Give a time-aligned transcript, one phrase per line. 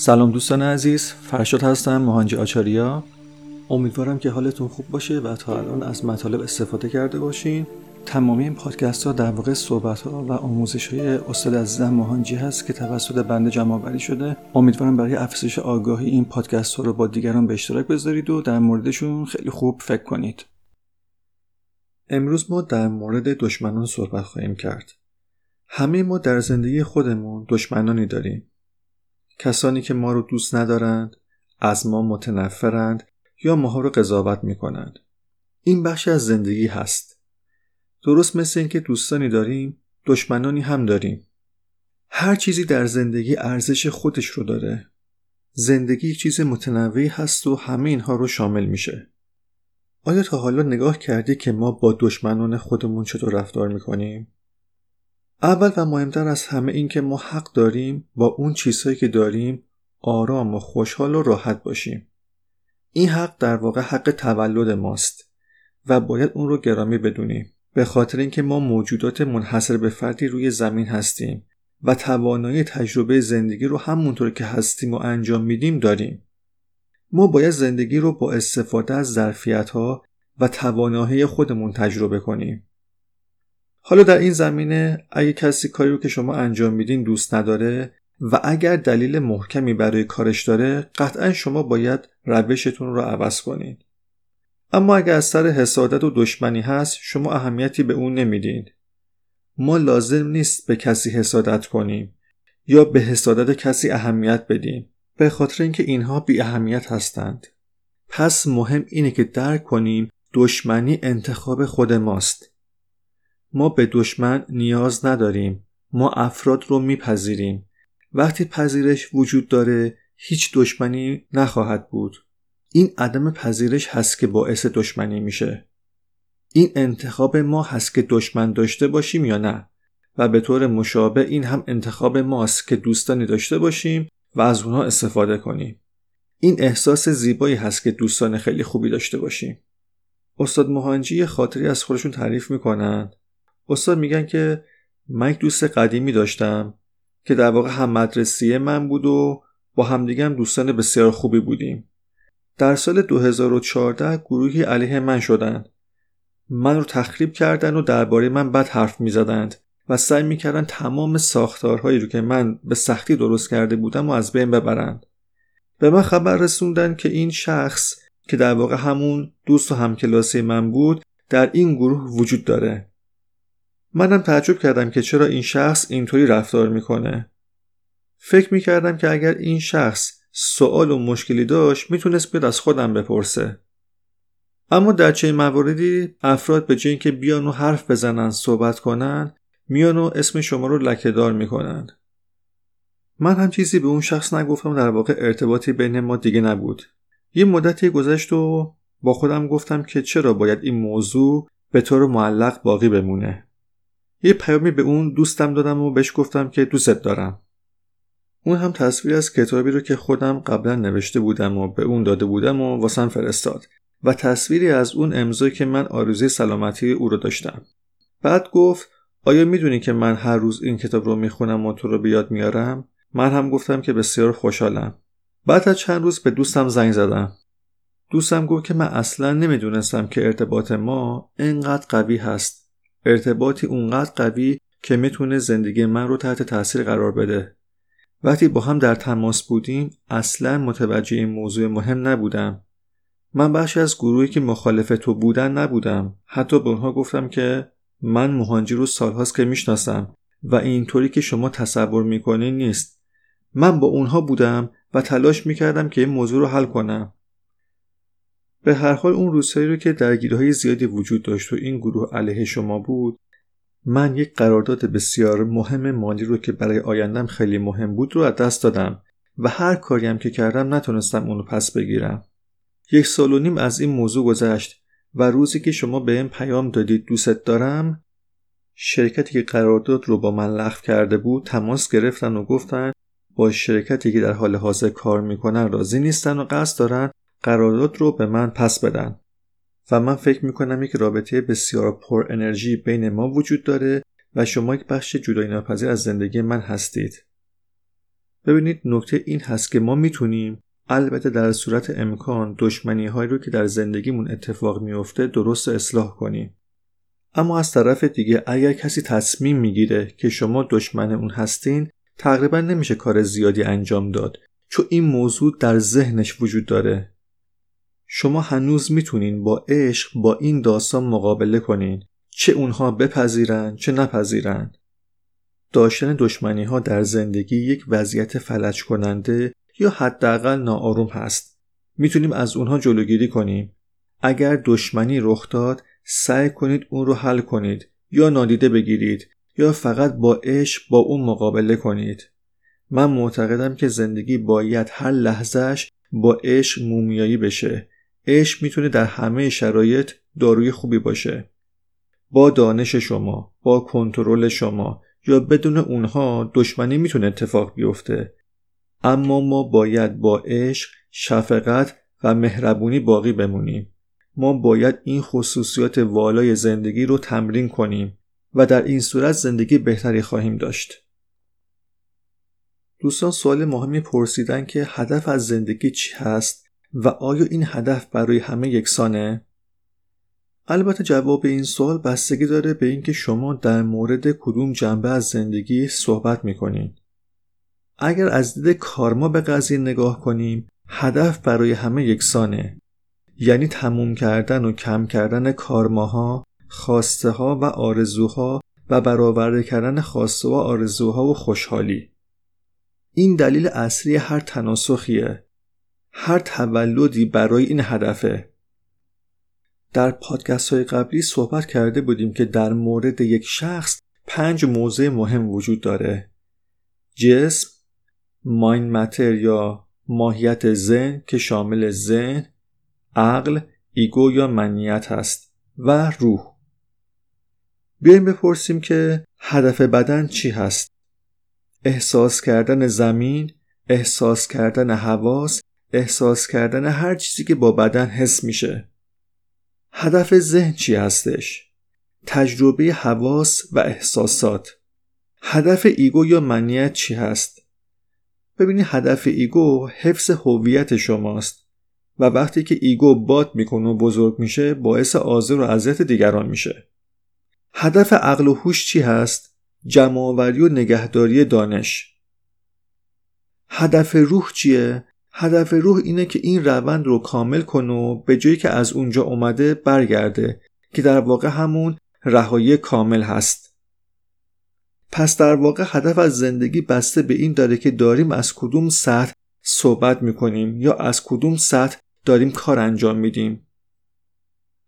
[0.00, 3.04] سلام دوستان عزیز فرشاد هستم مهانجی آچاریا.
[3.70, 7.66] امیدوارم که حالتون خوب باشه و تا الان از مطالب استفاده کرده باشین.
[8.06, 12.66] تمامی این پادکست ها در واقع صحبت ها و آموزش های استاد عزیزم مهانجی هست
[12.66, 14.36] که توسط بنده جمع شده.
[14.54, 18.58] امیدوارم برای افزایش آگاهی این پادکست ها رو با دیگران به اشتراک بذارید و در
[18.58, 20.44] موردشون خیلی خوب فکر کنید.
[22.08, 24.90] امروز ما در مورد دشمنان صحبت خواهیم کرد.
[25.68, 28.50] همه ما در زندگی خودمون دشمنانی داریم.
[29.38, 31.16] کسانی که ما رو دوست ندارند
[31.58, 33.02] از ما متنفرند
[33.44, 34.98] یا ماها رو قضاوت می کنند.
[35.62, 37.18] این بخش از زندگی هست.
[38.04, 41.26] درست مثل اینکه دوستانی داریم دشمنانی هم داریم.
[42.10, 44.86] هر چیزی در زندگی ارزش خودش رو داره.
[45.52, 49.10] زندگی چیز متنوعی هست و همه اینها رو شامل میشه.
[50.04, 54.32] آیا تا حالا نگاه کردی که ما با دشمنان خودمون چطور رفتار می‌کنیم؟
[55.42, 59.62] اول و مهمتر از همه این که ما حق داریم با اون چیزهایی که داریم
[60.00, 62.08] آرام و خوشحال و راحت باشیم.
[62.92, 65.30] این حق در واقع حق تولد ماست
[65.86, 70.50] و باید اون رو گرامی بدونیم به خاطر اینکه ما موجودات منحصر به فردی روی
[70.50, 71.46] زمین هستیم
[71.82, 76.22] و توانایی تجربه زندگی رو همونطور که هستیم و انجام میدیم داریم.
[77.12, 80.02] ما باید زندگی رو با استفاده از ظرفیت ها
[80.38, 82.67] و توانایی خودمون تجربه کنیم.
[83.90, 88.40] حالا در این زمینه اگه کسی کاری رو که شما انجام میدین دوست نداره و
[88.44, 93.84] اگر دلیل محکمی برای کارش داره قطعا شما باید روشتون رو عوض کنید.
[94.72, 98.64] اما اگر از سر حسادت و دشمنی هست شما اهمیتی به اون نمیدین.
[99.58, 102.14] ما لازم نیست به کسی حسادت کنیم
[102.66, 107.46] یا به حسادت کسی اهمیت بدیم به خاطر اینکه اینها بی اهمیت هستند.
[108.08, 112.57] پس مهم اینه که درک کنیم دشمنی انتخاب خود ماست.
[113.52, 115.66] ما به دشمن نیاز نداریم.
[115.92, 117.64] ما افراد رو میپذیریم.
[118.12, 122.16] وقتی پذیرش وجود داره هیچ دشمنی نخواهد بود.
[122.72, 125.68] این عدم پذیرش هست که باعث دشمنی میشه.
[126.52, 129.68] این انتخاب ما هست که دشمن داشته باشیم یا نه
[130.16, 134.84] و به طور مشابه این هم انتخاب ماست که دوستانی داشته باشیم و از اونها
[134.84, 135.80] استفاده کنیم.
[136.38, 139.58] این احساس زیبایی هست که دوستان خیلی خوبی داشته باشیم.
[140.38, 143.10] استاد مهانجی خاطری از خودشون تعریف می‌کنن.
[143.68, 144.64] استاد میگن که
[145.08, 146.74] من یک دوست قدیمی داشتم
[147.24, 149.42] که در واقع هم مدرسی من بود و
[149.74, 151.88] با همدیگه هم دوستان بسیار خوبی بودیم.
[152.58, 155.68] در سال 2014 گروهی علیه من شدند.
[156.50, 159.54] من رو تخریب کردن و درباره من بد حرف می زدند
[159.88, 164.12] و سعی می کردن تمام ساختارهایی رو که من به سختی درست کرده بودم و
[164.12, 165.06] از بین ببرند.
[165.78, 167.94] به من خبر رسوندن که این شخص
[168.28, 172.87] که در واقع همون دوست و همکلاسی من بود در این گروه وجود داره.
[173.94, 177.30] منم تعجب کردم که چرا این شخص اینطوری رفتار می‌کنه.
[178.16, 183.58] فکر می‌کردم که اگر این شخص سوال و مشکلی داشت می‌تونست بیاد از خودم بپرسه.
[184.70, 189.34] اما در چه مواردی افراد به جای اینکه بیان و حرف بزنن صحبت کنن
[189.68, 191.86] میان و اسم شما رو لکهدار می‌کنن.
[193.18, 196.82] من هم چیزی به اون شخص نگفتم در واقع ارتباطی بین ما دیگه نبود.
[197.34, 202.62] یه مدتی گذشت و با خودم گفتم که چرا باید این موضوع به طور معلق
[202.62, 203.47] باقی بمونه.
[204.22, 207.40] یه پیامی به اون دوستم دادم و بهش گفتم که دوستت دارم.
[208.44, 212.24] اون هم تصویر از کتابی رو که خودم قبلا نوشته بودم و به اون داده
[212.24, 213.64] بودم و واسم فرستاد
[214.02, 217.62] و تصویری از اون امضایی که من آرزوی سلامتی او رو داشتم.
[218.22, 218.88] بعد گفت
[219.24, 222.88] آیا می‌دونی که من هر روز این کتاب رو می‌خونم و تو رو بیاد میارم؟
[223.14, 224.94] من هم گفتم که بسیار خوشحالم.
[225.46, 227.32] بعد از چند روز به دوستم زنگ زدم.
[228.10, 232.67] دوستم گفت که من اصلا نمی‌دونستم که ارتباط ما انقدر قوی هست
[233.06, 237.56] ارتباطی اونقدر قوی که می‌تونه زندگی من رو تحت تاثیر قرار بده.
[238.22, 242.62] وقتی با هم در تماس بودیم اصلا متوجه این موضوع مهم نبودم.
[243.34, 246.14] من بخشی از گروهی که مخالف تو بودن نبودم.
[246.26, 247.68] حتی به اونها گفتم که
[248.02, 253.00] من مهانجی رو سالهاست که می‌شناسم و اینطوری که شما تصور می‌کنین نیست.
[253.54, 257.12] من با اونها بودم و تلاش می‌کردم که این موضوع رو حل کنم.
[258.64, 262.44] به هر حال اون روزهایی رو که درگیری زیادی وجود داشت و این گروه علیه
[262.44, 263.18] شما بود
[263.84, 268.34] من یک قرارداد بسیار مهم مالی رو که برای آیندم خیلی مهم بود رو از
[268.34, 269.02] دست دادم
[269.38, 272.24] و هر کاری هم که کردم نتونستم اونو پس بگیرم.
[272.92, 274.82] یک سال و نیم از این موضوع گذشت
[275.14, 278.04] و روزی که شما به این پیام دادید دوستت دارم
[278.74, 282.92] شرکتی که قرارداد رو با من لغو کرده بود تماس گرفتن و گفتن
[283.34, 287.10] با شرکتی که در حال حاضر کار می‌کنن راضی نیستن و قصد دارن
[287.42, 289.20] قرارداد رو به من پس بدن.
[289.90, 294.02] و من فکر می‌کنم یک رابطه بسیار پر انرژی بین ما وجود داره
[294.34, 297.24] و شما یک بخش جدایی ناپذیر از زندگی من هستید.
[298.46, 303.50] ببینید نکته این هست که ما می‌تونیم البته در صورت امکان دشمنی هایی رو که
[303.50, 306.54] در زندگیمون اتفاق میفته درست اصلاح کنیم.
[307.34, 312.94] اما از طرف دیگه اگر کسی تصمیم می‌گیره که شما دشمن اون هستین تقریبا نمیشه
[312.94, 314.36] کار زیادی انجام داد
[314.68, 317.12] چون این موضوع در ذهنش وجود داره.
[318.10, 322.02] شما هنوز می‌تونین با عشق با این داستان مقابله کنین.
[322.30, 324.72] چه اونها بپذیرن چه نپذیرن.
[325.72, 331.58] داشتن دشمنی ها در زندگی یک وضعیت فلج کننده یا حداقل ناآروم هست.
[331.98, 333.76] می‌تونیم از اونها جلوگیری کنیم.
[334.22, 339.28] اگر دشمنی رخ داد سعی کنید اون رو حل کنید یا نادیده بگیرید
[339.58, 342.30] یا فقط با عشق با اون مقابله کنید.
[342.90, 347.88] من معتقدم که زندگی باید هر لحظهش با عشق مومیایی بشه.
[348.28, 351.50] عشق می‌تونه در همه شرایط داروی خوبی باشه.
[352.30, 358.34] با دانش شما با کنترل شما یا بدون اونها دشمنی می‌تونه اتفاق بیفته.
[359.02, 363.94] اما ما باید با عشق شفقت و مهربونی باقی بمونیم.
[364.36, 368.18] ما باید این خصوصیات والای زندگی رو تمرین کنیم
[368.54, 370.92] و در این صورت زندگی بهتری خواهیم داشت.
[373.00, 378.38] دوستان سوال مهمی پرسیدن که هدف از زندگی چی هست؟ و آیا این هدف برای
[378.38, 379.44] همه یکسانه؟
[380.68, 385.88] البته جواب این سوال بستگی داره به اینکه شما در مورد کدوم جنبه از زندگی
[385.88, 386.94] صحبت می‌کنین.
[387.98, 392.80] اگر از دید کارما به قضیه نگاه کنیم هدف برای همه یکسانه
[393.36, 400.48] یعنی تموم کردن و کم کردن کارماها خواسته ها و آرزوها و برآورده کردن خواسته
[400.48, 402.10] و آرزوها و خوشحالی
[403.14, 405.47] این دلیل اصلی هر تناسخیه
[406.20, 408.48] هر تولدی برای این هدفه.
[409.92, 415.48] در پادکست های قبلی صحبت کرده بودیم که در مورد یک شخص پنج موضع مهم
[415.50, 416.30] وجود داره.
[417.14, 417.68] جسم
[418.44, 422.46] ماین متر یا ماهیت ذهن که شامل ذهن
[423.16, 423.60] عقل
[423.92, 426.40] ایگو یا منیت هست و روح.
[428.00, 430.92] بیایم بپرسیم که هدف بدن چی هست؟
[431.84, 433.52] احساس کردن زمین
[433.88, 435.60] احساس کردن حواس
[435.92, 438.88] احساس کردن هر چیزی که با بدن حس میشه.
[439.92, 441.68] هدف ذهن چی هستش؟
[442.26, 444.68] تجربه حواس و احساسات.
[445.42, 447.62] هدف ego یا منیت چی هست؟
[448.58, 451.64] ببینید هدف ego حفظ هویت شماست
[452.18, 456.88] و وقتی که ego باد می‌کنه و بزرگ میشه باعث آزار و اذیت دیگران میشه.
[457.74, 459.54] هدف عقل و هوش چی هست؟
[459.86, 462.14] جمعآوری و نگهداری دانش.
[463.68, 465.04] هدف روح چیه؟
[465.40, 469.22] هدف روح اینه که این روند رو کامل کنه و به جایی که از اونجا
[469.22, 470.60] اومده برگرده
[470.94, 473.74] که در واقع همون رهایی کامل هست.
[475.12, 479.32] پس در واقع هدف از زندگی بسته به این داره که داریم از کدوم سطح
[479.62, 483.66] صحبت می‌کنیم یا از کدوم سطح داریم کار انجام میدیم.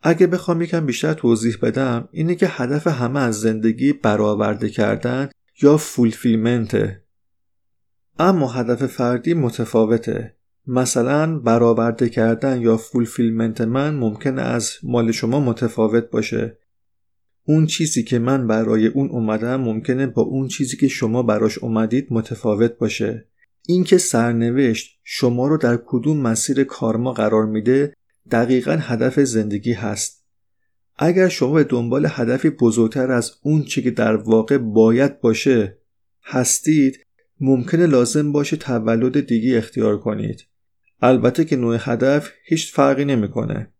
[0.02, 5.29] اگه بخوام یکم بیشتر توضیح بدم اینه که هدف همه از زندگی برآورده کردن
[5.62, 7.05] یا فولفیلمنته
[8.19, 10.39] اما هدف فردی متفاوته.
[10.67, 16.59] مثلا برآورده کردن یا فولفیلمنت من ممکن از مال شما متفاوت باشه.
[17.45, 22.07] اون چیزی که من برای اون اومدم ممکنه با اون چیزی که شما براش اومدید
[22.11, 23.27] متفاوت باشه.
[23.67, 27.95] اینکه سرنوشت شما رو در کدوم مسیر کارما قرار میده
[28.31, 30.25] دقیقا هدف زندگی هست.
[30.99, 35.79] اگر شما به دنبال هدفی بزرگتر از اون چی که در واقع باید باشه
[36.23, 37.07] هستید
[37.40, 40.50] ممکنه لازم باشه تولد دیگه اختیار کنید.
[41.02, 43.73] البته که نوع هدف هیچ فرقی نمی‌کنه.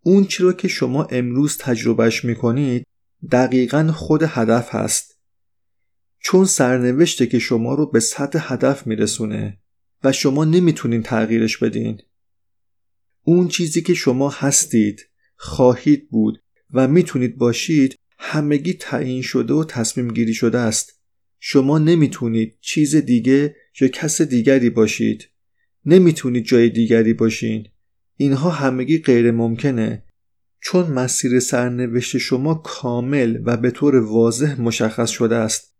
[0.00, 2.86] اون چی رو که شما امروز تجربهش می‌کنید
[3.30, 5.18] دقیقا خود هدف هست.
[6.20, 9.58] چون سرنوشته که شما رو به سطح هدف میرسونه
[10.04, 12.00] و شما نمی‌تونین تغییرش بدین.
[13.22, 15.00] اون چیزی که شما هستید
[15.36, 21.00] خواهید بود و می‌تونید باشید همگی تعیین شده و تصمیم گیری شده است.
[21.40, 25.28] شما نمی‌تونید چیز دیگه یا کس دیگری باشید.
[25.86, 27.68] نمی‌تونید جای دیگری باشین.
[28.16, 30.04] اینها همگی غیر ممکنه
[30.60, 35.76] چون مسیر سرنوشت شما کامل و به طور واضح مشخص شده است.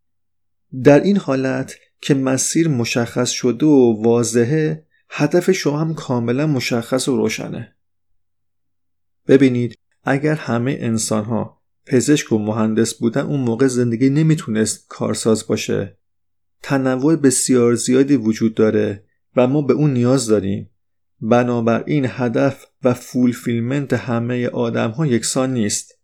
[0.85, 7.17] در این حالت که مسیر مشخص شده و واضحه هدف شما هم کاملا مشخص و
[7.17, 7.77] روشنه.
[9.29, 15.99] ببینید اگر همه انسان ها پزشک و مهندس بودن اون موقع زندگی نمی‌تونست کارساز باشه.
[16.63, 19.05] تنوع بسیار زیادی وجود داره.
[19.37, 20.71] و ما به اون نیاز داریم.
[21.21, 25.99] بنابراین هدف و فولفیلمنت همه آدم ها یکسان نیست.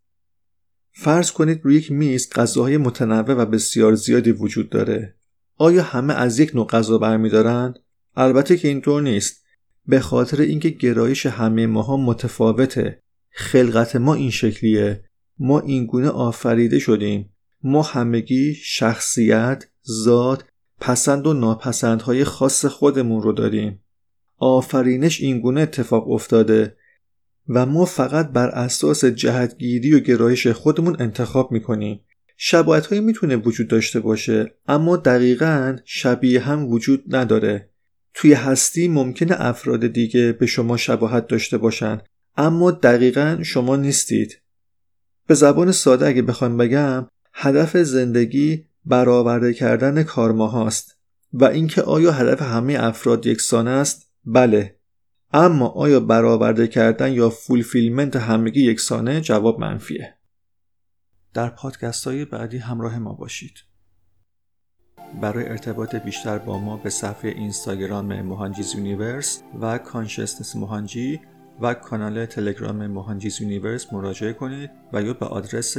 [0.93, 5.15] فرض کنید روی یک میز غذاهای متنوع و بسیار زیادی وجود داره.
[5.57, 7.79] آیا همه از یک نوع غذا برمیدارند؟
[8.17, 9.45] البته که اینطور نیست.
[9.87, 13.03] به خاطر اینکه گرایش همه ماها متفاوته.
[13.31, 15.05] خلقت ما این شکلیه.
[15.39, 17.31] ما اینگونه آفریده شدیم.
[17.63, 19.65] ما همگی شخصیت
[20.05, 20.45] ذات
[20.81, 23.81] پسند و ناپسندهای خاص خودمون رو داریم.
[24.37, 26.77] آفرینش اینگونه اتفاق افتاده
[27.49, 32.01] و ما فقط بر اساس جهتگیری و گرایش خودمون انتخاب می‌کنیم.
[32.37, 37.69] شباعت هایی می‌تونه وجود داشته باشه اما دقیقا شبیه هم وجود نداره.
[38.15, 42.01] توی هستی ممکنه افراد دیگه به شما شباهت داشته باشن
[42.37, 44.41] اما دقیقا شما نیستید.
[45.27, 50.99] به زبان ساده اگه بخوام بگم هدف زندگی برآورده کردن کارما هاست
[51.33, 54.79] و اینکه آیا هدف همه افراد یکسان است؟ بله.
[55.33, 60.15] اما آیا برآورده کردن یا fulfillment همگی یکسانه؟ جواب منفیه.
[61.35, 63.55] در پادکست های بعدی همراه ما باشید.
[65.23, 71.21] برای ارتباط بیشتر با ما به صفحه اینستاگرام Mahanji's Universe و Consciousness Mahanji
[71.61, 75.77] و کانال تلگرام Mahanji's Universe مراجعه کنید و یا به آدرس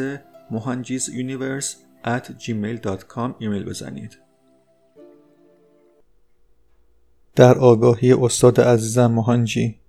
[0.51, 4.17] Mahanji's Universe at gmail.com ایمیل بزنید.
[7.35, 9.79] در آگاهی استاد عزیزم مهانجی